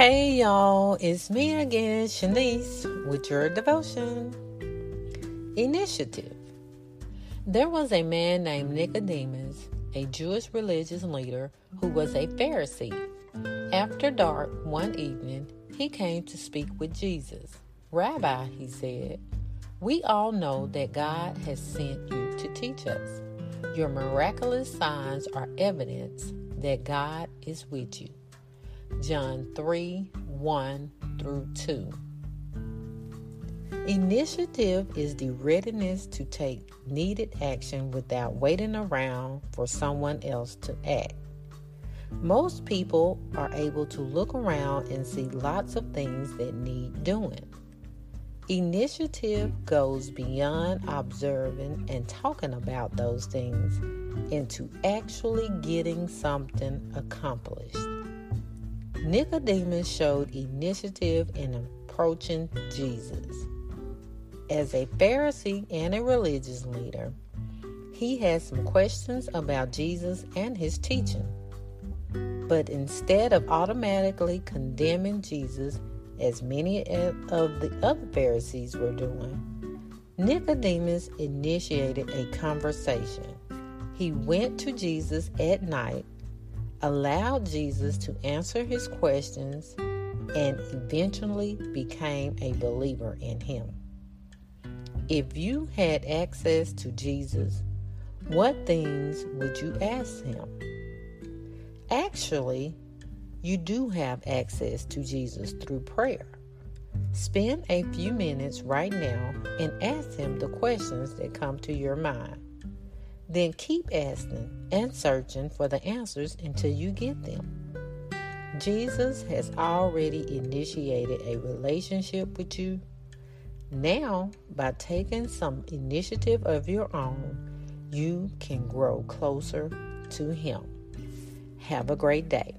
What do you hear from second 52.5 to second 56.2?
about those things into actually getting